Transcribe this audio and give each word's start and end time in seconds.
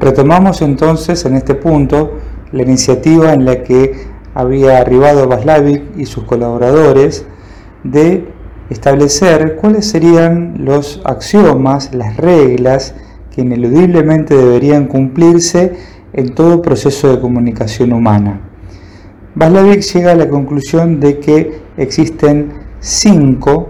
Retomamos 0.00 0.62
entonces 0.62 1.24
en 1.24 1.34
este 1.34 1.54
punto 1.54 2.18
la 2.52 2.62
iniciativa 2.62 3.32
en 3.32 3.44
la 3.44 3.62
que 3.62 4.06
había 4.34 4.78
arribado 4.78 5.26
Vaslavik 5.26 5.96
y 5.96 6.06
sus 6.06 6.24
colaboradores 6.24 7.26
de 7.82 8.28
establecer 8.70 9.56
cuáles 9.56 9.86
serían 9.88 10.64
los 10.64 11.00
axiomas, 11.04 11.92
las 11.94 12.16
reglas 12.16 12.94
que 13.34 13.40
ineludiblemente 13.40 14.36
deberían 14.36 14.86
cumplirse 14.86 15.76
en 16.12 16.34
todo 16.34 16.62
proceso 16.62 17.10
de 17.10 17.20
comunicación 17.20 17.92
humana. 17.92 18.40
Vaslavik 19.34 19.80
llega 19.80 20.12
a 20.12 20.16
la 20.16 20.28
conclusión 20.28 21.00
de 21.00 21.18
que 21.18 21.60
existen 21.76 22.52
cinco 22.80 23.68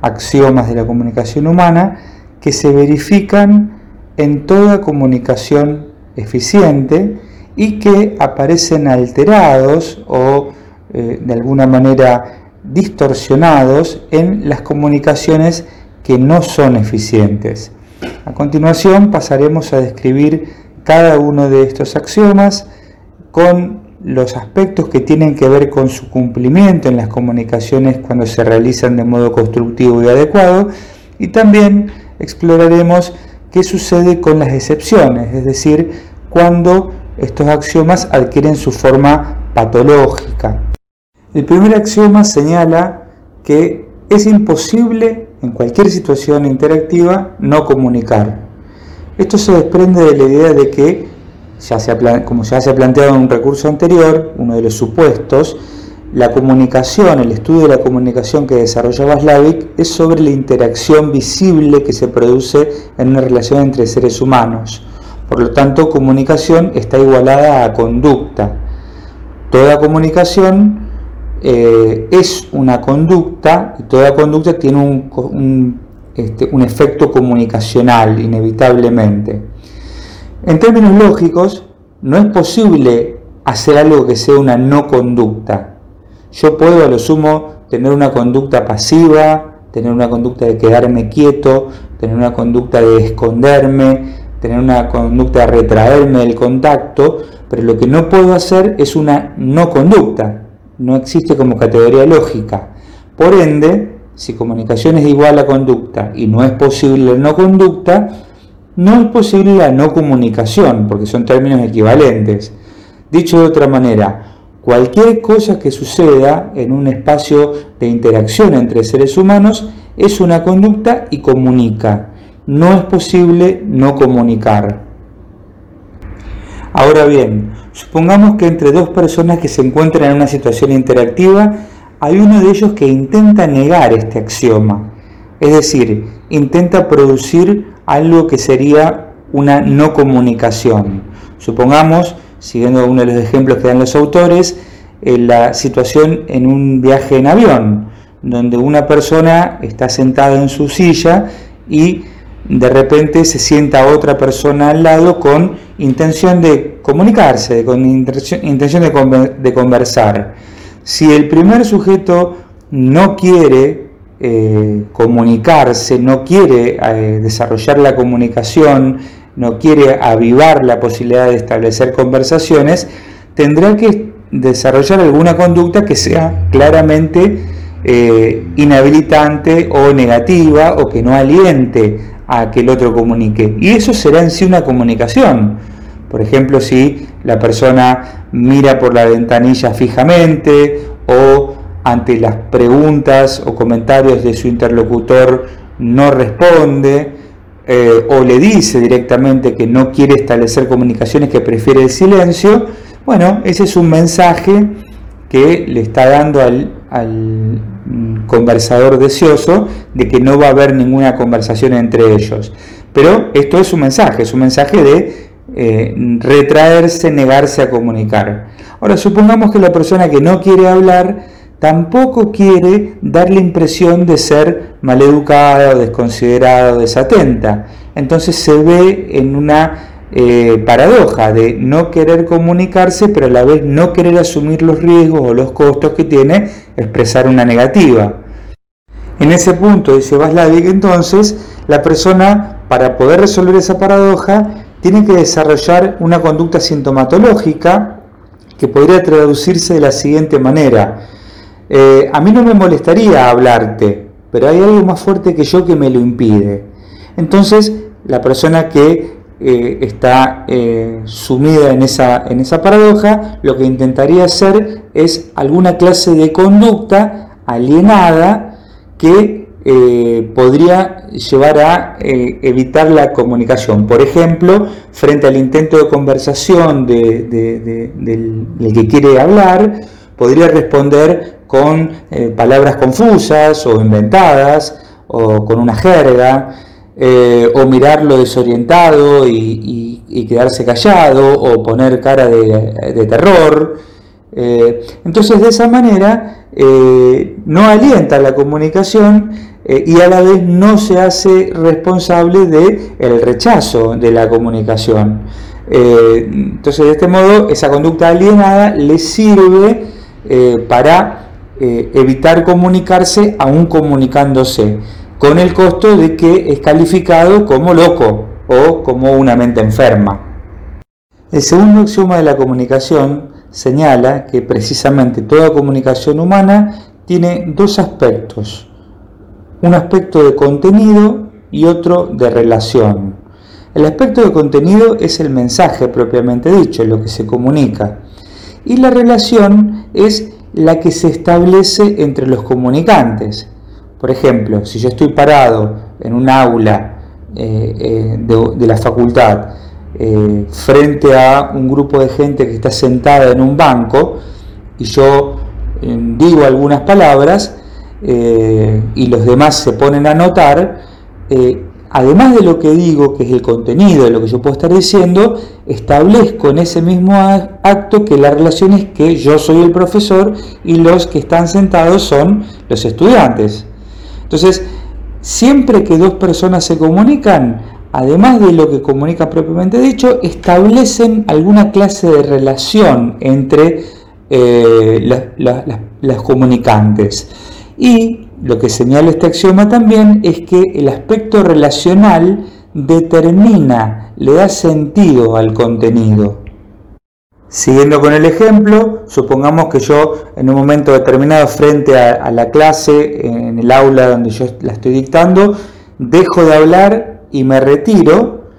axiomas 0.00 0.68
de 0.68 0.76
la 0.76 0.86
comunicación 0.86 1.48
humana 1.48 1.98
que 2.40 2.52
se 2.52 2.70
verifican 2.70 3.75
en 4.16 4.46
toda 4.46 4.80
comunicación 4.80 5.88
eficiente 6.16 7.18
y 7.56 7.78
que 7.78 8.16
aparecen 8.18 8.88
alterados 8.88 10.02
o 10.06 10.50
eh, 10.92 11.20
de 11.22 11.32
alguna 11.32 11.66
manera 11.66 12.36
distorsionados 12.62 14.02
en 14.10 14.48
las 14.48 14.62
comunicaciones 14.62 15.64
que 16.02 16.18
no 16.18 16.42
son 16.42 16.76
eficientes. 16.76 17.72
A 18.24 18.32
continuación 18.32 19.10
pasaremos 19.10 19.72
a 19.72 19.80
describir 19.80 20.48
cada 20.84 21.18
uno 21.18 21.48
de 21.48 21.62
estos 21.62 21.96
axiomas 21.96 22.68
con 23.30 23.86
los 24.04 24.36
aspectos 24.36 24.88
que 24.88 25.00
tienen 25.00 25.34
que 25.34 25.48
ver 25.48 25.70
con 25.70 25.88
su 25.88 26.10
cumplimiento 26.10 26.88
en 26.88 26.96
las 26.96 27.08
comunicaciones 27.08 27.98
cuando 27.98 28.26
se 28.26 28.44
realizan 28.44 28.96
de 28.96 29.04
modo 29.04 29.32
constructivo 29.32 30.02
y 30.02 30.08
adecuado 30.08 30.68
y 31.18 31.28
también 31.28 31.90
exploraremos 32.18 33.14
qué 33.56 33.62
sucede 33.62 34.20
con 34.20 34.38
las 34.38 34.52
excepciones, 34.52 35.34
es 35.34 35.42
decir, 35.46 35.90
cuando 36.28 36.90
estos 37.16 37.46
axiomas 37.48 38.06
adquieren 38.12 38.54
su 38.54 38.70
forma 38.70 39.50
patológica. 39.54 40.60
El 41.32 41.46
primer 41.46 41.74
axioma 41.74 42.22
señala 42.24 43.04
que 43.42 43.88
es 44.10 44.26
imposible 44.26 45.28
en 45.40 45.52
cualquier 45.52 45.90
situación 45.90 46.44
interactiva 46.44 47.34
no 47.38 47.64
comunicar. 47.64 48.40
Esto 49.16 49.38
se 49.38 49.52
desprende 49.52 50.04
de 50.04 50.18
la 50.18 50.24
idea 50.24 50.52
de 50.52 50.68
que, 50.68 51.08
ya 51.58 52.24
como 52.26 52.42
ya 52.42 52.60
se 52.60 52.68
ha 52.68 52.74
planteado 52.74 53.14
en 53.14 53.22
un 53.22 53.30
recurso 53.30 53.68
anterior, 53.68 54.34
uno 54.36 54.56
de 54.56 54.60
los 54.60 54.74
supuestos, 54.74 55.56
la 56.12 56.30
comunicación, 56.30 57.18
el 57.18 57.32
estudio 57.32 57.62
de 57.62 57.76
la 57.76 57.78
comunicación 57.78 58.46
que 58.46 58.54
desarrolla 58.54 59.04
Vaslavik 59.06 59.70
es 59.76 59.88
sobre 59.88 60.22
la 60.22 60.30
interacción 60.30 61.12
visible 61.12 61.82
que 61.82 61.92
se 61.92 62.08
produce 62.08 62.68
en 62.96 63.08
una 63.08 63.20
relación 63.20 63.60
entre 63.60 63.86
seres 63.86 64.20
humanos. 64.20 64.86
Por 65.28 65.40
lo 65.40 65.50
tanto, 65.50 65.90
comunicación 65.90 66.72
está 66.74 66.98
igualada 66.98 67.64
a 67.64 67.72
conducta. 67.72 68.56
Toda 69.50 69.78
comunicación 69.78 70.88
eh, 71.42 72.08
es 72.12 72.48
una 72.52 72.80
conducta 72.80 73.74
y 73.78 73.82
toda 73.84 74.14
conducta 74.14 74.58
tiene 74.58 75.10
este, 76.14 76.48
un 76.52 76.62
efecto 76.62 77.10
comunicacional, 77.10 78.20
inevitablemente. 78.20 79.42
En 80.44 80.58
términos 80.60 80.94
lógicos, 81.02 81.66
no 82.02 82.16
es 82.16 82.26
posible 82.26 83.18
hacer 83.44 83.78
algo 83.78 84.06
que 84.06 84.14
sea 84.14 84.36
una 84.36 84.56
no 84.56 84.86
conducta. 84.86 85.75
Yo 86.36 86.58
puedo 86.58 86.84
a 86.84 86.88
lo 86.88 86.98
sumo 86.98 87.62
tener 87.70 87.90
una 87.90 88.12
conducta 88.12 88.66
pasiva, 88.66 89.60
tener 89.70 89.90
una 89.90 90.10
conducta 90.10 90.44
de 90.44 90.58
quedarme 90.58 91.08
quieto, 91.08 91.68
tener 91.98 92.14
una 92.14 92.34
conducta 92.34 92.82
de 92.82 93.06
esconderme, 93.06 94.16
tener 94.38 94.58
una 94.58 94.86
conducta 94.90 95.40
de 95.40 95.46
retraerme 95.46 96.18
del 96.18 96.34
contacto, 96.34 97.22
pero 97.48 97.62
lo 97.62 97.78
que 97.78 97.86
no 97.86 98.10
puedo 98.10 98.34
hacer 98.34 98.76
es 98.78 98.96
una 98.96 99.32
no 99.38 99.70
conducta, 99.70 100.42
no 100.76 100.96
existe 100.96 101.38
como 101.38 101.56
categoría 101.56 102.04
lógica. 102.04 102.74
Por 103.16 103.32
ende, 103.32 103.96
si 104.14 104.34
comunicación 104.34 104.98
es 104.98 105.06
igual 105.06 105.38
a 105.38 105.46
conducta 105.46 106.12
y 106.14 106.26
no 106.26 106.44
es 106.44 106.50
posible 106.50 107.12
la 107.12 107.18
no 107.18 107.34
conducta, 107.34 108.08
no 108.76 109.00
es 109.00 109.06
posible 109.06 109.56
la 109.56 109.72
no 109.72 109.94
comunicación, 109.94 110.86
porque 110.86 111.06
son 111.06 111.24
términos 111.24 111.62
equivalentes. 111.62 112.52
Dicho 113.10 113.40
de 113.40 113.46
otra 113.46 113.68
manera, 113.68 114.35
Cualquier 114.66 115.20
cosa 115.20 115.60
que 115.60 115.70
suceda 115.70 116.50
en 116.56 116.72
un 116.72 116.88
espacio 116.88 117.52
de 117.78 117.86
interacción 117.86 118.52
entre 118.54 118.82
seres 118.82 119.16
humanos 119.16 119.70
es 119.96 120.20
una 120.20 120.42
conducta 120.42 121.04
y 121.08 121.18
comunica. 121.18 122.10
No 122.48 122.72
es 122.74 122.82
posible 122.82 123.62
no 123.64 123.94
comunicar. 123.94 124.82
Ahora 126.72 127.04
bien, 127.04 127.52
supongamos 127.70 128.34
que 128.34 128.48
entre 128.48 128.72
dos 128.72 128.88
personas 128.88 129.38
que 129.38 129.46
se 129.46 129.62
encuentran 129.62 130.10
en 130.10 130.16
una 130.16 130.26
situación 130.26 130.72
interactiva, 130.72 131.58
hay 132.00 132.18
uno 132.18 132.40
de 132.40 132.50
ellos 132.50 132.72
que 132.72 132.88
intenta 132.88 133.46
negar 133.46 133.92
este 133.92 134.18
axioma, 134.18 134.94
es 135.38 135.52
decir, 135.52 136.08
intenta 136.28 136.88
producir 136.88 137.72
algo 137.86 138.26
que 138.26 138.36
sería 138.36 139.12
una 139.32 139.60
no 139.60 139.92
comunicación. 139.92 141.02
Supongamos 141.38 142.16
siguiendo 142.38 142.84
uno 142.86 143.02
de 143.04 143.12
los 143.12 143.22
ejemplos 143.22 143.58
que 143.58 143.68
dan 143.68 143.78
los 143.78 143.94
autores, 143.96 144.58
la 145.02 145.54
situación 145.54 146.22
en 146.28 146.46
un 146.46 146.80
viaje 146.80 147.16
en 147.16 147.26
avión, 147.26 147.88
donde 148.22 148.56
una 148.56 148.86
persona 148.86 149.58
está 149.62 149.88
sentada 149.88 150.40
en 150.40 150.48
su 150.48 150.68
silla 150.68 151.26
y 151.68 152.04
de 152.48 152.68
repente 152.68 153.24
se 153.24 153.38
sienta 153.38 153.86
otra 153.86 154.16
persona 154.16 154.70
al 154.70 154.82
lado 154.82 155.18
con 155.18 155.56
intención 155.78 156.40
de 156.40 156.78
comunicarse, 156.82 157.64
con 157.64 157.84
intención 157.84 158.82
de, 158.82 159.52
conversar. 159.52 160.34
Si 160.82 161.12
el 161.12 161.28
primer 161.28 161.64
sujeto 161.64 162.36
no 162.70 163.16
quiere 163.16 163.88
eh, 164.20 164.84
comunicarse, 164.92 165.98
no 165.98 166.24
quiere 166.24 166.78
eh, 166.80 167.20
desarrollar 167.20 167.78
la 167.78 167.96
comunicación, 167.96 168.98
no 169.36 169.58
quiere 169.58 169.98
avivar 170.00 170.64
la 170.64 170.80
posibilidad 170.80 171.28
de 171.28 171.36
establecer 171.36 171.92
conversaciones, 171.92 172.88
tendrá 173.34 173.76
que 173.76 174.12
desarrollar 174.30 175.00
alguna 175.00 175.36
conducta 175.36 175.84
que 175.84 175.94
sea 175.94 176.48
claramente 176.50 177.44
eh, 177.84 178.46
inhabilitante 178.56 179.68
o 179.70 179.92
negativa 179.92 180.74
o 180.78 180.88
que 180.88 181.02
no 181.02 181.14
aliente 181.14 182.00
a 182.26 182.50
que 182.50 182.60
el 182.60 182.68
otro 182.68 182.92
comunique. 182.92 183.56
Y 183.60 183.68
eso 183.70 183.94
será 183.94 184.22
en 184.22 184.30
sí 184.30 184.44
una 184.44 184.64
comunicación. 184.64 185.58
Por 186.10 186.20
ejemplo, 186.20 186.60
si 186.60 187.06
la 187.24 187.38
persona 187.38 188.26
mira 188.32 188.78
por 188.78 188.94
la 188.94 189.04
ventanilla 189.04 189.74
fijamente 189.74 190.86
o 191.06 191.54
ante 191.84 192.18
las 192.18 192.36
preguntas 192.50 193.42
o 193.44 193.54
comentarios 193.54 194.24
de 194.24 194.34
su 194.34 194.48
interlocutor 194.48 195.46
no 195.78 196.10
responde, 196.10 197.15
eh, 197.66 198.06
o 198.08 198.22
le 198.22 198.38
dice 198.38 198.80
directamente 198.80 199.54
que 199.54 199.66
no 199.66 199.90
quiere 199.90 200.14
establecer 200.14 200.68
comunicaciones, 200.68 201.30
que 201.30 201.40
prefiere 201.40 201.82
el 201.82 201.90
silencio, 201.90 202.66
bueno, 203.04 203.40
ese 203.44 203.64
es 203.64 203.76
un 203.76 203.90
mensaje 203.90 204.68
que 205.28 205.64
le 205.66 205.80
está 205.80 206.08
dando 206.08 206.40
al, 206.40 206.72
conversador 208.26 208.98
deseoso 208.98 209.68
de 209.94 210.08
que 210.08 210.18
no 210.18 210.38
va 210.38 210.46
a 210.46 210.50
haber 210.50 210.74
ninguna 210.74 211.14
conversación 211.14 211.74
entre 211.74 212.14
ellos. 212.14 212.52
Pero 212.92 213.30
esto 213.34 213.58
es 213.58 213.72
un 213.72 213.80
mensaje, 213.80 214.22
es 214.22 214.32
un 214.32 214.40
mensaje 214.40 214.82
de 214.82 215.28
eh, 215.54 215.94
retraerse, 216.20 217.10
negarse 217.10 217.62
a 217.62 217.70
comunicar. 217.70 218.46
Ahora, 218.80 218.96
supongamos 218.96 219.50
que 219.50 219.58
la 219.58 219.72
persona 219.72 220.08
que 220.08 220.20
no 220.20 220.40
quiere 220.40 220.66
hablar 220.68 221.26
tampoco 221.58 222.32
quiere 222.32 222.98
dar 223.00 223.30
la 223.30 223.40
impresión 223.40 224.06
de 224.06 224.18
ser 224.18 224.74
maleducada 224.82 225.70
o 225.70 225.78
desconsiderada 225.78 226.74
o 226.74 226.78
desatenta. 226.78 227.66
Entonces 227.94 228.36
se 228.36 228.54
ve 228.54 229.08
en 229.12 229.34
una 229.36 229.96
eh, 230.12 230.62
paradoja 230.64 231.32
de 231.32 231.54
no 231.54 231.90
querer 231.90 232.26
comunicarse, 232.26 233.08
pero 233.08 233.26
a 233.26 233.30
la 233.30 233.44
vez 233.44 233.64
no 233.64 233.92
querer 233.92 234.18
asumir 234.18 234.62
los 234.62 234.78
riesgos 234.80 235.20
o 235.22 235.34
los 235.34 235.52
costos 235.52 235.94
que 235.94 236.04
tiene 236.04 236.50
expresar 236.76 237.26
una 237.26 237.44
negativa. 237.44 238.22
En 239.18 239.32
ese 239.32 239.54
punto, 239.54 239.96
dice 239.96 240.16
Vaslavik, 240.16 240.66
entonces, 240.66 241.36
la 241.68 241.82
persona, 241.82 242.58
para 242.68 242.98
poder 242.98 243.20
resolver 243.20 243.56
esa 243.56 243.78
paradoja, 243.78 244.66
tiene 244.80 245.06
que 245.06 245.14
desarrollar 245.14 245.96
una 246.00 246.20
conducta 246.20 246.60
sintomatológica 246.60 248.00
que 248.58 248.68
podría 248.68 249.02
traducirse 249.02 249.74
de 249.74 249.80
la 249.80 249.90
siguiente 249.90 250.38
manera. 250.38 251.08
Eh, 251.68 252.08
a 252.12 252.20
mí 252.20 252.32
no 252.32 252.42
me 252.42 252.54
molestaría 252.54 253.30
hablarte, 253.30 254.06
pero 254.30 254.48
hay 254.48 254.58
algo 254.58 254.84
más 254.84 255.00
fuerte 255.00 255.34
que 255.34 255.44
yo 255.44 255.64
que 255.64 255.74
me 255.74 255.90
lo 255.90 256.00
impide. 256.00 256.64
Entonces, 257.16 257.72
la 258.06 258.20
persona 258.20 258.68
que 258.68 259.16
eh, 259.40 259.78
está 259.80 260.44
eh, 260.48 261.02
sumida 261.04 261.70
en 261.70 261.82
esa, 261.82 262.24
en 262.28 262.40
esa 262.40 262.62
paradoja, 262.62 263.40
lo 263.42 263.56
que 263.56 263.64
intentaría 263.64 264.24
hacer 264.24 264.82
es 264.94 265.32
alguna 265.34 265.76
clase 265.76 266.14
de 266.14 266.32
conducta 266.32 267.38
alienada 267.46 268.58
que 268.96 269.44
podría 270.32 271.08
llevar 271.08 271.58
a 271.58 271.96
evitar 272.00 272.88
la 272.88 273.12
comunicación. 273.12 273.88
Por 273.88 274.00
ejemplo, 274.00 274.68
frente 274.92 275.26
al 275.26 275.36
intento 275.36 275.76
de 275.76 275.88
conversación 275.88 276.86
del, 276.86 278.72
que 278.72 278.86
quiere 278.86 279.20
hablar, 279.20 279.80
podría 280.16 280.48
responder 280.48 281.38
con 281.46 281.90
eh, 282.10 282.32
palabras 282.36 282.76
confusas 282.76 283.66
o 283.66 283.80
inventadas 283.80 284.80
o 285.06 285.44
con 285.44 285.60
una 285.60 285.74
jerga, 285.74 286.62
o 287.54 287.66
mirarlo 287.66 288.16
desorientado 288.16 289.28
y, 289.28 290.26
quedarse 290.28 290.64
callado 290.64 291.38
o 291.38 291.62
poner 291.62 292.00
cara 292.00 292.26
de 292.26 293.06
terror. 293.06 293.78
entonces 295.04 295.40
de 295.40 295.48
esa 295.50 295.68
manera 295.68 296.46
no 297.44 297.66
alienta 297.66 298.18
la 298.18 298.34
comunicación 298.34 299.30
eh, 299.68 299.82
y 299.84 300.00
a 300.00 300.08
la 300.08 300.20
vez 300.20 300.44
no 300.44 300.78
se 300.78 301.00
hace 301.00 301.50
responsable 301.52 302.46
del 302.46 302.92
el 303.00 303.20
rechazo 303.20 303.96
de 303.96 304.12
la 304.12 304.28
comunicación. 304.28 305.22
Eh, 305.68 306.28
entonces, 306.30 306.86
de 306.86 306.92
este 306.92 307.08
modo, 307.08 307.48
esa 307.48 307.68
conducta 307.68 308.10
alienada 308.10 308.76
le 308.76 308.96
sirve 309.00 309.86
eh, 310.28 310.66
para 310.68 311.22
evitar 311.58 312.44
comunicarse 312.44 313.34
aún 313.38 313.64
comunicándose, 313.64 314.78
con 315.18 315.38
el 315.38 315.54
costo 315.54 315.96
de 315.96 316.14
que 316.14 316.52
es 316.52 316.60
calificado 316.60 317.46
como 317.46 317.72
loco 317.72 318.26
o 318.46 318.82
como 318.82 319.12
una 319.12 319.36
mente 319.36 319.62
enferma. 319.62 320.20
El 321.32 321.40
segundo 321.40 321.80
axioma 321.80 322.18
de 322.18 322.24
la 322.24 322.36
comunicación 322.36 323.30
señala 323.48 324.26
que 324.26 324.42
precisamente 324.42 325.22
toda 325.22 325.50
comunicación 325.50 326.20
humana 326.20 326.92
tiene 327.06 327.46
dos 327.56 327.78
aspectos 327.78 328.68
un 329.62 329.74
aspecto 329.74 330.22
de 330.22 330.34
contenido 330.34 331.28
y 331.50 331.64
otro 331.64 332.06
de 332.12 332.30
relación. 332.30 333.16
El 333.74 333.84
aspecto 333.84 334.22
de 334.22 334.32
contenido 334.32 334.96
es 334.98 335.20
el 335.20 335.30
mensaje 335.30 335.88
propiamente 335.88 336.50
dicho, 336.50 336.84
lo 336.84 337.00
que 337.00 337.08
se 337.08 337.26
comunica. 337.26 338.00
Y 338.66 338.78
la 338.78 338.90
relación 338.90 339.86
es 339.94 340.32
la 340.52 340.80
que 340.80 340.90
se 340.90 341.06
establece 341.08 342.02
entre 342.02 342.26
los 342.26 342.42
comunicantes. 342.42 343.48
Por 344.00 344.10
ejemplo, 344.10 344.66
si 344.66 344.80
yo 344.80 344.88
estoy 344.88 345.08
parado 345.08 345.76
en 346.00 346.12
un 346.12 346.28
aula 346.28 346.96
eh, 347.36 347.74
eh, 347.78 348.16
de, 348.18 348.66
la 348.66 348.76
facultad 348.76 349.50
eh, 349.98 350.46
frente 350.50 351.16
a 351.16 351.52
un 351.54 351.68
grupo 351.68 352.00
de 352.00 352.08
gente 352.08 352.46
que 352.46 352.54
está 352.54 352.72
sentada 352.72 353.30
en 353.30 353.40
un 353.40 353.56
banco 353.56 354.18
y 354.78 354.84
yo 354.84 355.36
digo 355.80 356.44
algunas 356.44 356.80
palabras, 356.80 357.54
y 358.02 359.06
los 359.06 359.26
demás 359.26 359.56
se 359.56 359.74
ponen 359.74 360.06
a 360.06 360.14
notar, 360.14 360.80
además 361.96 362.34
de 362.34 362.42
lo 362.42 362.58
que 362.58 362.72
digo, 362.72 363.14
que 363.14 363.24
es 363.24 363.32
el 363.32 363.40
contenido 363.40 364.04
de 364.04 364.10
lo 364.10 364.20
que 364.20 364.26
yo 364.26 364.42
puedo 364.42 364.52
estar 364.52 364.70
diciendo, 364.70 365.40
establezco 365.66 366.50
en 366.50 366.58
ese 366.58 366.82
mismo 366.82 367.14
acto 367.14 368.04
que 368.04 368.18
la 368.18 368.30
relación 368.30 368.74
es 368.74 368.84
que 368.90 369.16
yo 369.16 369.38
soy 369.38 369.62
el 369.62 369.72
profesor 369.72 370.34
y 370.62 370.74
los 370.74 371.06
que 371.06 371.20
están 371.20 371.48
sentados 371.48 372.02
son 372.02 372.44
los 372.68 372.84
estudiantes. 372.84 373.64
Entonces, 374.24 374.62
siempre 375.22 375.84
que 375.84 375.96
dos 375.96 376.14
personas 376.14 376.66
se 376.66 376.76
comunican, 376.76 377.62
además 377.92 378.40
de 378.40 378.52
lo 378.52 378.70
que 378.70 378.82
comunican 378.82 379.30
propiamente 379.30 379.80
dicho, 379.80 380.20
establecen 380.22 381.24
alguna 381.28 381.72
clase 381.72 382.10
de 382.10 382.22
relación 382.24 383.16
entre 383.20 383.84
eh, 384.28 385.32
las 385.38 386.22
comunicantes. 386.22 387.30
Y 387.78 388.25
lo 388.42 388.58
que 388.58 388.68
señala 388.68 389.10
este 389.10 389.26
axioma 389.26 389.68
también 389.68 390.20
es 390.22 390.40
que 390.40 390.62
el 390.74 390.88
aspecto 390.88 391.42
relacional 391.42 392.46
determina, 392.74 394.12
le 394.16 394.34
da 394.34 394.48
sentido 394.48 395.36
al 395.36 395.54
contenido. 395.54 396.38
Siguiendo 397.48 398.00
con 398.00 398.12
el 398.12 398.24
ejemplo, 398.24 399.04
supongamos 399.06 399.66
que 399.66 399.78
yo 399.78 400.14
en 400.36 400.50
un 400.50 400.56
momento 400.56 400.92
determinado 400.92 401.46
frente 401.46 401.98
a, 401.98 402.30
la 402.30 402.50
clase, 402.50 403.26
en 403.26 403.58
el 403.58 403.70
aula 403.70 404.08
donde 404.08 404.30
yo 404.30 404.46
la 404.60 404.72
estoy 404.72 404.92
dictando, 404.92 405.56
dejo 405.98 406.44
de 406.44 406.54
hablar 406.54 407.22
y 407.30 407.44
me 407.44 407.60
retiro 407.60 408.50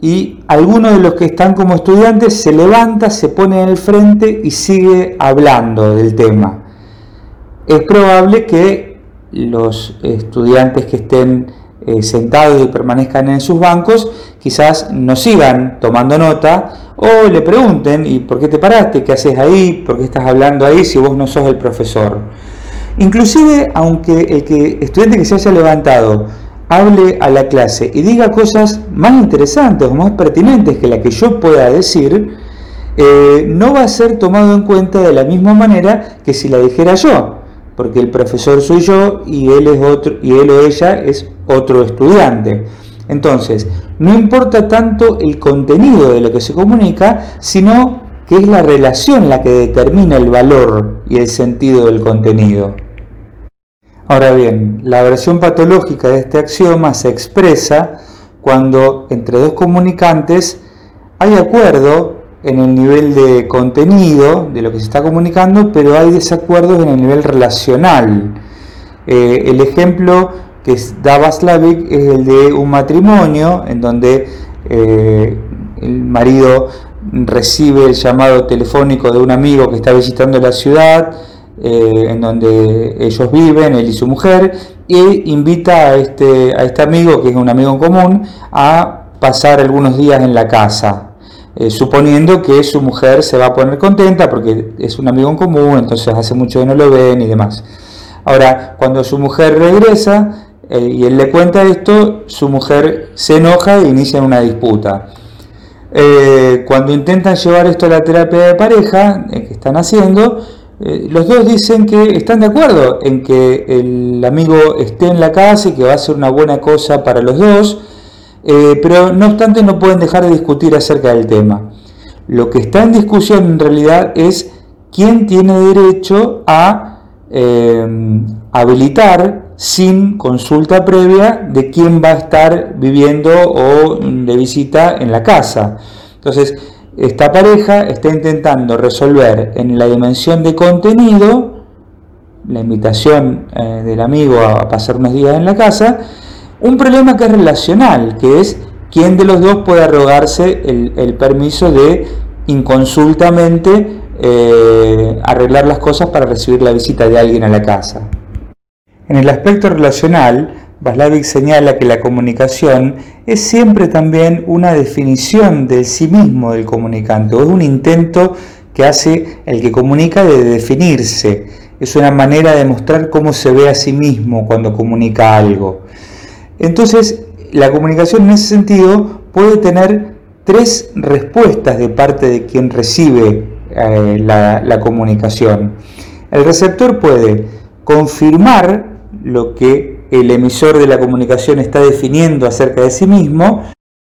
y 0.00 0.40
alguno 0.48 0.92
de 0.92 0.98
los 0.98 1.14
que 1.14 1.24
están 1.24 1.54
como 1.54 1.74
estudiantes 1.74 2.34
se 2.34 2.52
levanta, 2.52 3.08
se 3.10 3.30
pone 3.30 3.62
en 3.62 3.70
el 3.70 3.78
frente 3.78 4.42
y 4.44 4.50
sigue 4.50 5.16
hablando 5.18 5.96
del 5.96 6.14
tema 6.14 6.64
es 7.66 7.82
probable 7.82 8.46
que 8.46 8.93
los 9.34 9.96
estudiantes 10.02 10.86
que 10.86 10.96
estén 10.96 11.52
eh, 11.86 12.02
sentados 12.02 12.62
y 12.62 12.68
permanezcan 12.68 13.28
en 13.28 13.40
sus 13.40 13.58
bancos 13.58 14.10
quizás 14.38 14.90
no 14.90 15.16
sigan 15.16 15.78
tomando 15.80 16.16
nota 16.16 16.94
o 16.96 17.28
le 17.28 17.42
pregunten, 17.42 18.06
¿y 18.06 18.20
por 18.20 18.38
qué 18.38 18.48
te 18.48 18.58
paraste? 18.58 19.02
¿Qué 19.02 19.12
haces 19.12 19.36
ahí? 19.36 19.82
¿Por 19.84 19.98
qué 19.98 20.04
estás 20.04 20.24
hablando 20.24 20.64
ahí 20.64 20.84
si 20.84 20.98
vos 20.98 21.16
no 21.16 21.26
sos 21.26 21.46
el 21.48 21.56
profesor? 21.56 22.20
Inclusive, 22.98 23.72
aunque 23.74 24.20
el 24.20 24.44
que, 24.44 24.78
estudiante 24.80 25.18
que 25.18 25.24
se 25.24 25.34
haya 25.34 25.50
levantado 25.50 26.28
hable 26.68 27.18
a 27.20 27.28
la 27.28 27.48
clase 27.48 27.90
y 27.92 28.02
diga 28.02 28.30
cosas 28.30 28.80
más 28.92 29.12
interesantes 29.12 29.88
o 29.88 29.94
más 29.94 30.12
pertinentes 30.12 30.78
que 30.78 30.86
la 30.86 31.02
que 31.02 31.10
yo 31.10 31.40
pueda 31.40 31.68
decir, 31.68 32.36
eh, 32.96 33.44
no 33.48 33.74
va 33.74 33.82
a 33.82 33.88
ser 33.88 34.18
tomado 34.18 34.54
en 34.54 34.62
cuenta 34.62 35.00
de 35.00 35.12
la 35.12 35.24
misma 35.24 35.52
manera 35.52 36.16
que 36.24 36.32
si 36.32 36.48
la 36.48 36.58
dijera 36.58 36.94
yo 36.94 37.43
porque 37.76 38.00
el 38.00 38.10
profesor 38.10 38.60
soy 38.60 38.80
yo 38.80 39.22
y 39.26 39.50
él 39.50 39.66
es 39.66 39.82
otro 39.82 40.16
y 40.22 40.32
él 40.32 40.50
o 40.50 40.60
ella 40.60 41.02
es 41.02 41.28
otro 41.46 41.82
estudiante. 41.82 42.66
Entonces, 43.08 43.66
no 43.98 44.14
importa 44.14 44.66
tanto 44.68 45.18
el 45.20 45.38
contenido 45.38 46.12
de 46.12 46.20
lo 46.20 46.32
que 46.32 46.40
se 46.40 46.54
comunica, 46.54 47.36
sino 47.40 48.02
que 48.26 48.36
es 48.36 48.48
la 48.48 48.62
relación 48.62 49.28
la 49.28 49.42
que 49.42 49.50
determina 49.50 50.16
el 50.16 50.30
valor 50.30 51.02
y 51.08 51.18
el 51.18 51.28
sentido 51.28 51.86
del 51.86 52.00
contenido. 52.00 52.74
Ahora 54.06 54.32
bien, 54.32 54.80
la 54.84 55.02
versión 55.02 55.40
patológica 55.40 56.08
de 56.08 56.20
este 56.20 56.38
axioma 56.38 56.94
se 56.94 57.08
expresa 57.08 57.98
cuando 58.40 59.06
entre 59.10 59.38
dos 59.38 59.54
comunicantes 59.54 60.60
hay 61.18 61.34
acuerdo 61.34 62.23
en 62.44 62.58
el 62.58 62.74
nivel 62.74 63.14
de 63.14 63.48
contenido 63.48 64.50
de 64.52 64.60
lo 64.60 64.70
que 64.70 64.78
se 64.78 64.84
está 64.84 65.02
comunicando, 65.02 65.72
pero 65.72 65.98
hay 65.98 66.10
desacuerdos 66.10 66.82
en 66.82 66.90
el 66.90 66.96
nivel 67.00 67.22
relacional. 67.22 68.34
Eh, 69.06 69.44
el 69.46 69.60
ejemplo 69.62 70.30
que 70.62 70.76
da 71.02 71.18
Vaslavic 71.18 71.90
es 71.90 72.06
el 72.06 72.24
de 72.24 72.52
un 72.52 72.70
matrimonio 72.70 73.64
en 73.66 73.80
donde 73.80 74.28
eh, 74.68 75.38
el 75.80 76.04
marido 76.04 76.68
recibe 77.12 77.86
el 77.86 77.94
llamado 77.94 78.46
telefónico 78.46 79.10
de 79.10 79.18
un 79.18 79.30
amigo 79.30 79.70
que 79.70 79.76
está 79.76 79.92
visitando 79.92 80.38
la 80.38 80.52
ciudad, 80.52 81.12
eh, 81.62 82.06
en 82.08 82.20
donde 82.20 82.96
ellos 83.00 83.30
viven, 83.32 83.74
él 83.74 83.88
y 83.88 83.92
su 83.92 84.06
mujer, 84.06 84.52
e 84.86 85.22
invita 85.26 85.72
a 85.72 85.96
este, 85.96 86.54
a 86.54 86.64
este 86.64 86.82
amigo, 86.82 87.22
que 87.22 87.30
es 87.30 87.36
un 87.36 87.48
amigo 87.48 87.70
en 87.70 87.78
común, 87.78 88.22
a 88.52 89.04
pasar 89.18 89.60
algunos 89.60 89.96
días 89.96 90.20
en 90.20 90.34
la 90.34 90.46
casa. 90.46 91.13
Eh, 91.56 91.70
suponiendo 91.70 92.42
que 92.42 92.64
su 92.64 92.82
mujer 92.82 93.22
se 93.22 93.38
va 93.38 93.46
a 93.46 93.54
poner 93.54 93.78
contenta 93.78 94.28
porque 94.28 94.72
es 94.76 94.98
un 94.98 95.06
amigo 95.06 95.30
en 95.30 95.36
común, 95.36 95.78
entonces 95.78 96.12
hace 96.12 96.34
mucho 96.34 96.58
que 96.58 96.66
no 96.66 96.74
lo 96.74 96.90
ven 96.90 97.22
y 97.22 97.26
demás. 97.26 97.62
Ahora, 98.24 98.74
cuando 98.76 99.04
su 99.04 99.20
mujer 99.20 99.56
regresa 99.56 100.48
eh, 100.68 100.80
y 100.80 101.04
él 101.04 101.16
le 101.16 101.30
cuenta 101.30 101.62
esto, 101.62 102.24
su 102.26 102.48
mujer 102.48 103.10
se 103.14 103.36
enoja 103.36 103.78
e 103.78 103.88
inicia 103.88 104.20
una 104.20 104.40
disputa. 104.40 105.10
Eh, 105.92 106.64
cuando 106.66 106.92
intentan 106.92 107.36
llevar 107.36 107.68
esto 107.68 107.86
a 107.86 107.90
la 107.90 108.00
terapia 108.02 108.48
de 108.48 108.54
pareja 108.56 109.24
que 109.30 109.52
están 109.52 109.76
haciendo, 109.76 110.44
los 110.80 111.28
dos 111.28 111.46
dicen 111.46 111.86
que 111.86 112.16
están 112.16 112.40
de 112.40 112.46
acuerdo 112.46 112.98
en 113.00 113.22
que 113.22 113.64
el 113.68 114.24
amigo 114.24 114.76
esté 114.80 115.06
en 115.06 115.20
la 115.20 115.30
casa 115.30 115.68
y 115.68 115.72
que 115.72 115.84
va 115.84 115.94
a 115.94 115.98
ser 115.98 116.16
una 116.16 116.30
buena 116.30 116.60
cosa 116.60 117.04
para 117.04 117.22
los 117.22 117.38
dos, 117.38 117.93
eh, 118.44 118.78
pero 118.82 119.12
no 119.12 119.26
obstante 119.26 119.62
no 119.62 119.78
pueden 119.78 119.98
dejar 119.98 120.24
de 120.24 120.30
discutir 120.30 120.74
acerca 120.74 121.14
del 121.14 121.26
tema. 121.26 121.70
Lo 122.26 122.50
que 122.50 122.58
está 122.58 122.82
en 122.82 122.92
discusión 122.92 123.44
en 123.44 123.58
realidad 123.58 124.12
es 124.14 124.50
quién 124.92 125.26
tiene 125.26 125.58
derecho 125.58 126.42
a 126.46 127.00
eh, 127.30 127.86
habilitar 128.52 129.44
sin 129.56 130.18
consulta 130.18 130.84
previa 130.84 131.48
de 131.50 131.70
quién 131.70 132.02
va 132.02 132.08
a 132.08 132.18
estar 132.18 132.74
viviendo 132.76 133.30
o 133.30 133.96
de 133.96 134.36
visita 134.36 134.96
en 134.96 135.12
la 135.12 135.22
casa. 135.22 135.78
Entonces, 136.16 136.54
esta 136.96 137.32
pareja 137.32 137.82
está 137.82 138.08
intentando 138.08 138.76
resolver 138.76 139.52
en 139.56 139.78
la 139.78 139.86
dimensión 139.86 140.42
de 140.42 140.54
contenido 140.54 141.64
la 142.46 142.60
invitación 142.60 143.46
eh, 143.54 143.82
del 143.84 144.00
amigo 144.00 144.38
a 144.38 144.68
pasar 144.68 144.96
unos 144.96 145.12
días 145.12 145.36
en 145.36 145.44
la 145.44 145.56
casa 145.56 145.98
un 146.64 146.78
problema 146.78 147.14
que 147.14 147.24
es 147.24 147.30
relacional, 147.30 148.16
que 148.18 148.40
es 148.40 148.56
quién 148.90 149.18
de 149.18 149.24
los 149.26 149.42
dos 149.42 149.64
puede 149.66 149.82
arrogarse 149.82 150.62
el, 150.64 151.14
permiso 151.14 151.70
de 151.70 152.06
inconsultamente 152.46 154.00
eh, 154.18 155.20
arreglar 155.24 155.66
las 155.66 155.78
cosas 155.78 156.08
para 156.08 156.24
recibir 156.24 156.62
la 156.62 156.72
visita 156.72 157.06
de 157.06 157.18
alguien 157.18 157.44
a 157.44 157.48
la 157.48 157.60
casa. 157.60 158.08
En 159.10 159.16
el 159.16 159.28
aspecto 159.28 159.68
relacional, 159.68 160.54
Vaslavik 160.80 161.24
señala 161.24 161.76
que 161.76 161.84
la 161.84 162.00
comunicación 162.00 162.94
es 163.26 163.42
siempre 163.42 163.88
también 163.88 164.44
una 164.46 164.72
definición 164.72 165.68
del 165.68 165.84
sí 165.84 166.08
mismo 166.08 166.54
del 166.54 166.64
comunicante, 166.64 167.36
o 167.36 167.42
es 167.42 167.48
un 167.48 167.60
intento 167.60 168.36
que 168.72 168.86
hace 168.86 169.40
el 169.44 169.60
que 169.60 169.70
comunica 169.70 170.24
de 170.24 170.42
definirse. 170.42 171.46
Es 171.78 171.94
una 171.94 172.10
manera 172.10 172.54
de 172.54 172.64
mostrar 172.64 173.10
cómo 173.10 173.34
se 173.34 173.52
ve 173.52 173.68
a 173.68 173.74
sí 173.74 173.92
mismo 173.92 174.46
cuando 174.46 174.72
comunica 174.72 175.36
algo. 175.36 175.83
Entonces, 176.58 177.24
la 177.52 177.70
comunicación 177.70 178.24
en 178.24 178.30
ese 178.30 178.48
sentido 178.48 179.20
puede 179.32 179.56
tener 179.58 180.14
tres 180.44 180.90
respuestas 180.94 181.78
de 181.78 181.88
parte 181.88 182.28
de 182.28 182.46
quien 182.46 182.70
recibe 182.70 183.44
eh, 183.70 184.18
la, 184.20 184.60
la 184.62 184.80
comunicación. 184.80 185.74
El 186.30 186.44
receptor 186.44 186.98
puede 186.98 187.46
confirmar 187.84 188.94
lo 189.22 189.54
que 189.54 190.00
el 190.10 190.30
emisor 190.30 190.78
de 190.78 190.86
la 190.86 190.98
comunicación 190.98 191.58
está 191.58 191.80
definiendo 191.80 192.46
acerca 192.46 192.82
de 192.82 192.90
sí 192.90 193.06
mismo, 193.06 193.62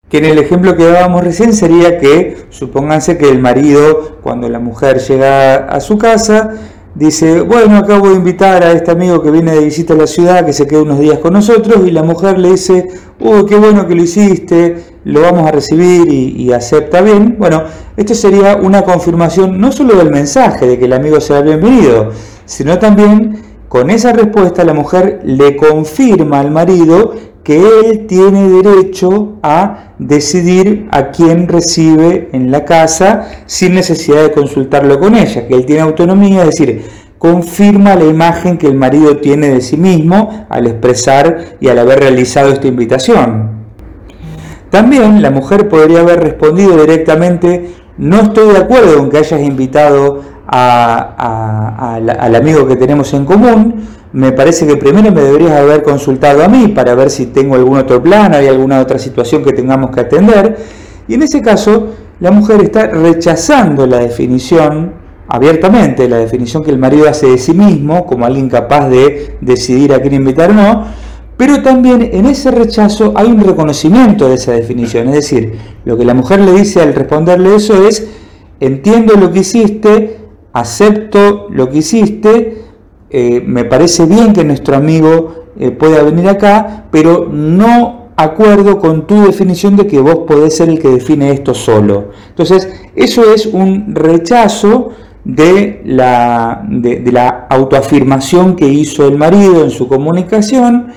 que 0.09 0.19
en 0.19 0.25
el 0.25 0.39
ejemplo 0.39 0.77
que 0.77 0.87
dábamos 0.87 1.23
recién 1.23 1.53
sería 1.53 1.99
que, 1.99 2.37
supónganse 2.51 3.17
que 3.17 3.29
el 3.29 3.39
marido, 3.39 4.19
cuando 4.23 4.49
la 4.49 4.59
mujer 4.59 4.99
llega 4.99 5.55
a 5.67 5.81
su 5.81 5.99
casa, 5.99 6.55
dice, 6.95 7.41
bueno, 7.43 7.77
acabo 7.77 8.09
de 8.09 8.15
invitar 8.15 8.63
a 8.63 8.73
este 8.73 8.91
amigo 8.91 9.23
que 9.23 9.31
viene 9.31 9.53
de 9.53 9.65
visita 9.65 9.95
a 9.95 9.97
la 9.97 10.07
ciudad, 10.07 10.45
que 10.45 10.53
se 10.53 10.67
quede 10.67 10.83
unos 10.83 10.99
días 10.99 11.19
con 11.19 11.33
nosotros, 11.33 11.87
y 11.87 11.91
la 11.91 12.03
mujer 12.03 12.39
le 12.39 12.51
dice, 12.51 12.89
uy, 13.19 13.47
qué 13.47 13.57
bueno 13.57 13.87
que 13.87 13.95
lo 13.95 14.03
hiciste, 14.03 14.85
lo 15.05 15.21
vamos 15.23 15.47
a 15.47 15.53
recibir 15.53 16.13
y, 16.13 16.43
y, 16.43 16.53
acepta 16.53 17.01
bien. 17.01 17.37
Bueno, 17.39 17.65
esto 17.97 18.15
sería 18.15 18.57
una 18.57 18.83
confirmación 18.83 19.61
no 19.61 19.73
solo 19.73 19.97
del 19.97 20.11
mensaje 20.11 20.67
de 20.67 20.79
que 20.79 20.85
el 20.85 20.93
amigo 20.93 21.21
sea 21.21 21.41
bienvenido, 21.41 22.11
sino 22.45 22.79
también 22.79 23.50
con 23.71 23.89
esa 23.89 24.13
respuesta 24.13 24.65
la 24.65 24.75
mujer 24.75 25.21
le 25.23 25.55
confirma 25.55 26.41
al 26.41 26.51
marido 26.51 27.15
que 27.45 27.57
él 27.57 28.09
tiene 28.09 28.49
derecho 28.49 29.35
a 29.45 29.93
decidir 29.97 30.89
a 30.91 31.13
quién 31.13 31.47
recibe 31.47 32.31
en 32.33 32.51
la 32.51 32.65
casa 32.65 33.29
sin 33.47 33.75
necesidad 33.75 34.25
de 34.25 34.33
consultarlo 34.33 34.99
con 34.99 35.15
ella, 35.15 35.47
que 35.47 35.55
él 35.55 35.67
tiene 35.67 35.83
autonomía, 35.83 36.41
es 36.41 36.47
decir, 36.47 36.85
confirma 37.17 37.95
la 37.95 38.07
imagen 38.07 38.59
que 38.59 38.67
el 38.67 38.75
marido 38.75 39.19
tiene 39.19 39.51
de 39.51 39.61
sí 39.61 39.77
mismo 39.77 40.47
al 40.49 40.67
expresar 40.67 41.57
y 41.61 41.69
al 41.69 41.79
haber 41.79 42.01
realizado 42.01 42.51
esta 42.51 42.67
invitación. 42.67 43.51
También 44.69 45.23
la 45.23 45.31
mujer 45.31 45.69
podría 45.69 46.01
haber 46.01 46.19
respondido 46.25 46.77
directamente, 46.77 47.71
no 47.99 48.17
estoy 48.21 48.53
de 48.53 48.59
acuerdo 48.59 48.97
con 48.99 49.11
que 49.11 49.19
hayas 49.19 49.41
invitado 49.43 50.40
al 50.51 52.35
amigo 52.35 52.67
que 52.67 52.77
tenemos 52.77 53.15
en 53.15 53.25
común, 53.25 53.87
me 54.13 54.33
parece 54.33 54.67
que 54.67 54.77
primero 54.77 55.13
me 55.13 55.21
deberías 55.21 55.53
haber 55.53 55.83
consultado 55.83 56.43
a 56.43 56.49
mí 56.49 56.69
para 56.69 56.95
ver 56.95 57.11
si 57.11 57.27
tengo 57.27 57.55
algún 57.55 57.79
otro 57.79 58.03
plan, 58.03 58.35
hay 58.35 58.49
alguna 58.49 58.81
otra 58.81 58.99
situación 58.99 59.45
que 59.45 59.53
tengamos 59.53 59.91
que 59.91 60.01
atender. 60.01 60.59
Y 61.07 61.15
en 61.15 61.23
ese 61.23 61.41
caso, 61.41 61.91
la 62.19 62.33
mujer 62.33 62.61
está 62.63 62.89
rechazando 62.89 63.87
la 63.87 63.99
definición 63.99 64.93
abiertamente, 65.29 66.09
la 66.09 66.19
definición 66.19 66.65
que 66.65 66.73
el 66.73 66.79
marido 66.79 67.09
hace 67.09 67.29
de 67.29 67.39
sí 67.39 67.55
mismo, 67.55 68.05
como 68.05 68.27
alguien 68.27 68.49
capaz 68.49 68.89
de 68.89 69.37
decidir 69.41 69.95
a 69.95 70.01
quién 70.01 70.15
invitar 70.15 70.51
o 70.51 70.55
no, 70.55 70.85
pero 71.37 71.63
también 71.63 72.11
en 72.13 72.27
ese 72.27 72.51
rechazo 72.51 73.13
hay 73.15 73.29
un 73.29 73.41
reconocimiento 73.41 74.29
de 74.29 74.35
esa 74.35 74.53
definición. 74.53 75.09
Es 75.09 75.15
decir, 75.15 75.59
lo 75.85 75.97
que 75.97 76.05
la 76.05 76.15
mujer 76.15 76.41
le 76.41 76.53
dice 76.53 76.83
al 76.83 76.95
responderle 76.95 77.55
eso 77.55 77.87
es, 77.87 78.09
entiendo 78.59 79.15
lo 79.15 79.33
que 79.33 79.39
hiciste, 79.39 80.20
acepto 80.53 81.49
lo 81.51 81.71
que 81.71 81.79
hiciste, 81.79 82.65
eh, 83.11 83.43
me 83.45 83.65
parece 83.65 84.07
bien 84.07 84.33
que 84.33 84.45
nuestro 84.45 84.77
amigo 84.77 85.47
eh, 85.59 85.71
pueda 85.71 86.03
venir 86.03 86.29
acá, 86.29 86.85
pero 86.91 87.29
no 87.31 88.01
acuerdo 88.17 88.79
con 88.79 89.07
tu 89.07 89.23
definición 89.23 89.77
de 89.77 89.87
que 89.87 89.99
vos 89.99 90.21
podés 90.27 90.57
ser 90.57 90.69
el 90.69 90.79
que 90.79 90.89
define 90.89 91.33
esto 91.33 91.55
solo. 91.55 92.11
Entonces, 92.29 92.69
eso 92.95 93.33
es 93.33 93.47
un 93.47 93.95
rechazo 93.95 94.91
de 95.25 95.83
la, 95.85 96.65
de, 96.69 97.03
la 97.11 97.47
autoafirmación 97.51 98.57
que 98.57 98.67
hizo 98.67 99.07
el 99.07 99.17
marido 99.17 99.65
en 99.65 99.71
su 99.71 99.89
comunicación. 99.89 100.93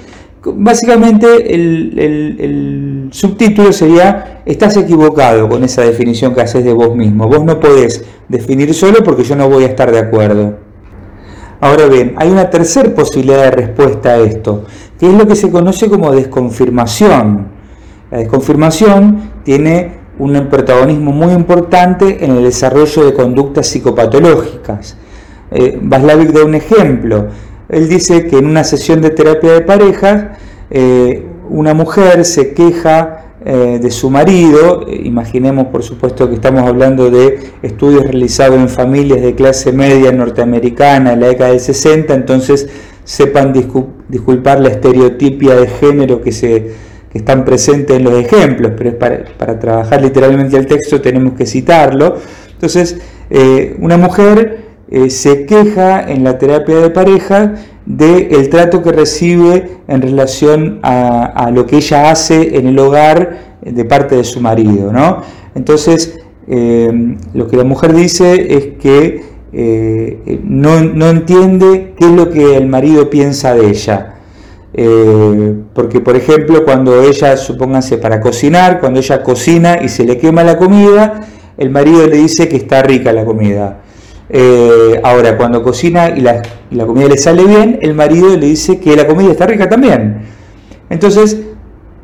Básicamente 0.45 1.53
el, 1.53 3.09
subtítulo 3.11 3.71
sería, 3.71 4.41
estás 4.45 4.75
equivocado 4.75 5.47
con 5.47 5.63
esa 5.63 5.83
definición 5.83 6.33
que 6.33 6.41
haces 6.41 6.65
de 6.65 6.73
vos 6.73 6.95
mismo. 6.95 7.27
Vos 7.27 7.45
no 7.45 7.59
podés 7.59 8.03
definir 8.27 8.73
solo 8.73 9.03
porque 9.03 9.23
yo 9.23 9.35
no 9.35 9.49
voy 9.49 9.63
a 9.63 9.67
estar 9.67 9.91
de 9.91 9.99
acuerdo. 9.99 10.57
Ahora 11.61 11.85
bien, 11.85 12.15
hay 12.17 12.29
una 12.29 12.49
tercera 12.49 12.93
posibilidad 12.93 13.43
de 13.43 13.51
respuesta 13.51 14.09
a 14.09 14.17
esto, 14.17 14.65
que 14.99 15.07
es 15.07 15.13
lo 15.13 15.25
que 15.25 15.35
se 15.35 15.49
conoce 15.49 15.89
como 15.89 16.11
desconfirmación. 16.11 17.47
La 18.11 18.17
desconfirmación 18.17 19.31
tiene 19.43 19.93
un 20.19 20.47
protagonismo 20.49 21.13
muy 21.13 21.33
importante 21.33 22.23
en 22.25 22.31
el 22.31 22.43
desarrollo 22.43 23.05
de 23.05 23.13
conductas 23.13 23.67
psicopatológicas. 23.67 24.97
Eh, 25.51 25.79
da 25.81 26.45
un 26.45 26.55
ejemplo. 26.55 27.27
Él 27.69 27.89
dice 27.89 28.27
que 28.27 28.37
en 28.37 28.45
una 28.45 28.63
sesión 28.63 29.01
de 29.01 29.09
terapia 29.09 29.53
de 29.53 29.61
parejas, 29.61 30.37
eh, 30.69 31.25
una 31.49 31.73
mujer 31.73 32.25
se 32.25 32.53
queja 32.53 33.23
eh, 33.45 33.79
de 33.81 33.91
su 33.91 34.09
marido, 34.09 34.85
imaginemos 34.87 35.67
por 35.67 35.83
supuesto 35.83 36.29
que 36.29 36.35
estamos 36.35 36.63
hablando 36.63 37.11
de 37.11 37.39
estudios 37.61 38.03
realizados 38.03 38.57
en 38.57 38.69
familias 38.69 39.21
de 39.21 39.35
clase 39.35 39.73
media 39.73 40.13
norteamericana 40.13 41.13
en 41.13 41.19
la 41.19 41.27
década 41.27 41.49
del 41.49 41.59
60, 41.59 42.13
entonces 42.13 42.69
sepan 43.03 43.51
disculpar 44.07 44.61
la 44.61 44.69
estereotipia 44.69 45.55
de 45.55 45.67
género 45.67 46.21
que, 46.21 46.31
se, 46.31 46.71
que 47.11 47.17
están 47.17 47.43
presentes 47.43 47.97
en 47.97 48.05
los 48.05 48.13
ejemplos, 48.13 48.71
pero 48.77 48.91
es 48.91 48.95
para, 48.95 49.59
trabajar 49.59 50.01
literalmente 50.01 50.55
el 50.55 50.65
texto 50.65 51.01
tenemos 51.01 51.33
que 51.33 51.45
citarlo. 51.45 52.15
Entonces, 52.53 52.97
eh, 53.29 53.75
una 53.79 53.97
mujer 53.97 54.62
eh, 54.93 55.09
se 55.09 55.45
queja 55.45 56.01
en 56.09 56.23
la 56.23 56.37
terapia 56.37 56.77
de 56.77 56.89
pareja 56.89 57.55
del 57.85 58.49
trato 58.49 58.81
que 58.81 58.93
recibe 58.93 59.79
en 59.87 60.01
relación 60.01 60.79
a, 60.83 61.51
lo 61.53 61.65
que 61.65 61.77
ella 61.77 62.11
hace 62.11 62.57
en 62.57 62.67
el 62.67 62.79
hogar 62.79 63.57
de 63.61 63.83
parte 63.83 64.15
de 64.15 64.23
su 64.23 64.39
marido. 64.39 64.93
¿no? 64.93 65.21
Entonces, 65.55 66.19
eh, 66.47 67.17
lo 67.33 67.47
que 67.47 67.57
la 67.57 67.65
mujer 67.65 67.93
dice 67.93 68.55
es 68.55 68.77
que 68.79 69.23
eh, 69.51 70.39
no, 70.43 70.77
entiende 71.09 71.93
qué 71.97 72.05
es 72.05 72.11
lo 72.11 72.29
que 72.29 72.57
el 72.57 72.67
marido 72.67 73.09
piensa 73.09 73.53
de 73.53 73.69
ella. 73.69 74.15
Eh, 74.73 75.55
porque, 75.73 75.99
por 75.99 76.15
ejemplo, 76.15 76.65
cuando 76.65 77.03
ella, 77.03 77.37
supónganse, 77.37 77.97
para 77.97 78.19
cocinar, 78.19 78.79
cuando 78.79 78.99
ella 78.99 79.21
cocina 79.21 79.79
y 79.81 79.89
se 79.89 80.05
le 80.05 80.17
quema 80.17 80.43
la 80.43 80.57
comida, 80.57 81.21
el 81.57 81.69
marido 81.69 82.07
le 82.07 82.17
dice 82.17 82.49
que 82.49 82.57
está 82.57 82.81
rica 82.81 83.13
la 83.13 83.25
comida. 83.25 83.82
Eh, 84.35 84.99
ahora, 85.03 85.37
cuando 85.37 85.61
cocina 85.61 86.09
y 86.09 86.21
la, 86.21 86.41
comida 86.87 87.07
le 87.07 87.17
sale 87.19 87.43
bien, 87.45 87.77
el 87.83 87.93
marido 87.93 88.35
le 88.35 88.47
dice 88.47 88.79
que 88.79 88.95
la 88.95 89.05
comida 89.05 89.29
está 89.31 89.45
rica 89.45 89.69
también. 89.69 90.23
Entonces, 90.89 91.39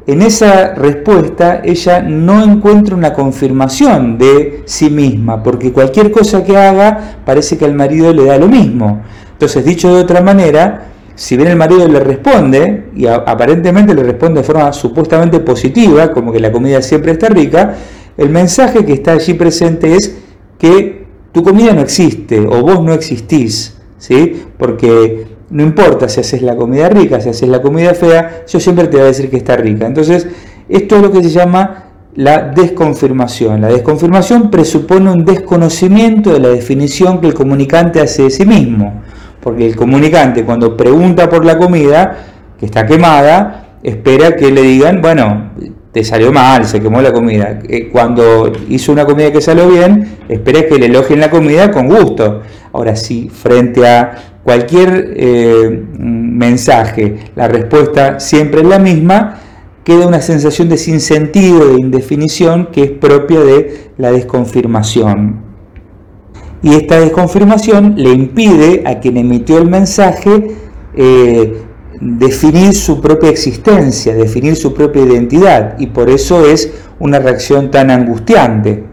en 0.05 0.21
esa 0.21 0.75
respuesta 0.75 1.62
ella 1.63 2.03
no 2.03 2.43
encuentra 2.43 2.95
una 2.95 3.13
confirmación 3.13 4.19
de 4.19 4.62
sí 4.65 4.91
misma, 4.91 5.41
porque 5.41 5.74
cualquier 5.74 6.12
cosa 6.12 6.43
que 6.43 6.55
haga 6.55 7.17
parece 7.25 7.57
que 7.57 7.65
al 7.65 7.74
marido 7.74 8.13
le 8.13 8.25
da 8.25 8.38
lo 8.38 8.48
mismo. 8.48 9.01
Entonces, 9.31 9.65
dicho 9.65 9.95
de 9.95 10.01
otra 10.03 10.21
manera, 10.21 10.86
si 11.15 11.36
bien 11.36 11.50
el 11.50 11.57
marido 11.57 11.88
le 11.88 12.00
responde, 12.00 12.91
y 12.95 13.07
aparentemente 13.07 13.95
le 13.95 14.03
responde 14.03 14.41
de 14.41 14.45
forma 14.45 14.71
supuestamente 14.71 15.39
positiva, 15.39 16.12
como 16.12 16.31
que 16.31 16.39
la 16.39 16.51
comida 16.51 16.79
siempre 16.83 17.13
está 17.13 17.29
rica, 17.29 17.74
el 18.15 18.29
mensaje 18.29 18.86
que 18.86 18.93
está 18.93 19.13
allí 19.13 19.33
presente 19.33 19.95
es 19.95 20.15
que 20.59 20.99
tu 21.31 21.43
comida 21.43 21.74
no 21.74 21.81
existe 21.81 22.39
o 22.39 22.62
vos 22.62 22.83
no 22.83 22.93
existís, 22.93 23.77
¿sí? 23.98 24.43
Porque 24.57 25.27
no 25.50 25.63
importa 25.63 26.07
si 26.09 26.19
haces 26.19 26.41
la 26.41 26.55
comida 26.55 26.89
rica, 26.89 27.19
si 27.19 27.29
haces 27.29 27.50
la 27.50 27.62
comida 27.62 27.93
fea, 27.93 28.43
yo 28.48 28.59
siempre 28.59 28.88
te 28.88 28.98
voy 28.98 29.05
a 29.05 29.07
decir 29.07 29.29
que 29.29 29.38
está 29.38 29.55
rica. 29.55 29.88
Entonces, 29.88 30.27
esto 30.67 30.95
es 30.98 31.01
lo 31.01 31.12
que 31.12 31.24
se 31.24 31.29
llama 31.29 31.86
la 32.15 32.50
desconfirmación. 32.50 33.62
La 33.62 33.69
desconfirmación 33.69 34.51
presupone 34.51 35.12
un 35.12 35.25
desconocimiento 35.25 36.33
de 36.33 36.39
la 36.39 36.50
definición 36.50 37.21
que 37.21 37.27
el 37.27 37.33
comunicante 37.33 38.01
hace 38.01 38.24
de 38.24 38.29
sí 38.29 38.45
mismo. 38.45 39.01
Porque 39.41 39.65
el 39.65 39.75
comunicante 39.75 40.43
cuando 40.43 40.75
pregunta 40.75 41.29
por 41.29 41.45
la 41.45 41.57
comida 41.57 42.17
que 42.59 42.65
está 42.65 42.86
quemada, 42.86 43.77
espera 43.81 44.36
que 44.36 44.51
le 44.51 44.62
digan, 44.63 45.01
bueno, 45.01 45.51
salió 46.03 46.32
mal, 46.32 46.65
se 46.65 46.79
quemó 46.79 47.01
la 47.01 47.12
comida. 47.12 47.60
Eh, 47.68 47.89
cuando 47.91 48.51
hizo 48.70 48.91
una 48.91 49.06
comida 49.06 49.32
que 49.32 49.41
salió 49.41 49.68
bien, 49.68 50.18
esperes 50.27 50.65
que 50.65 50.77
le 50.77 50.88
elogien 50.88 51.20
la 51.20 51.29
comida 51.29 51.72
con 51.72 51.88
gusto. 51.88 52.41
Ahora 52.74 52.96
sí, 52.96 53.29
frente 53.29 53.88
a 53.88 54.39
cualquier 54.44 55.13
eh, 55.15 55.86
mensaje, 55.98 57.18
la 57.36 57.48
respuesta 57.48 58.20
siempre 58.20 58.62
es 58.62 58.68
la 58.68 58.79
misma, 58.79 59.39
queda 59.84 60.08
una 60.08 60.22
sensación 60.22 60.70
de 60.70 60.77
sinsentido, 60.77 61.74
de 61.74 61.82
indefinición, 61.82 62.70
que 62.72 62.84
es 62.84 62.91
propia 62.91 63.39
de 63.39 63.91
la 63.98 64.12
desconfirmación. 64.12 65.41
Y 66.62 66.75
esta 66.75 67.00
desconfirmación 67.00 67.96
le 67.98 68.12
impide 68.12 68.84
a 68.86 69.00
quien 69.00 69.18
emitió 69.18 69.58
el 69.58 69.70
mensaje 69.70 70.56
eh, 70.96 71.62
definir 72.01 72.74
su 72.74 73.01
propia 73.01 73.29
existencia, 73.29 74.13
definir 74.13 74.56
su 74.56 74.74
propia 74.74 75.03
identidad 75.03 75.77
y 75.79 75.88
por 75.88 76.10
eso 76.10 76.46
es 76.46 76.72
una 77.00 77.20
reacción 77.20 77.72
tan 77.72 77.91
angustiante. 77.91 78.88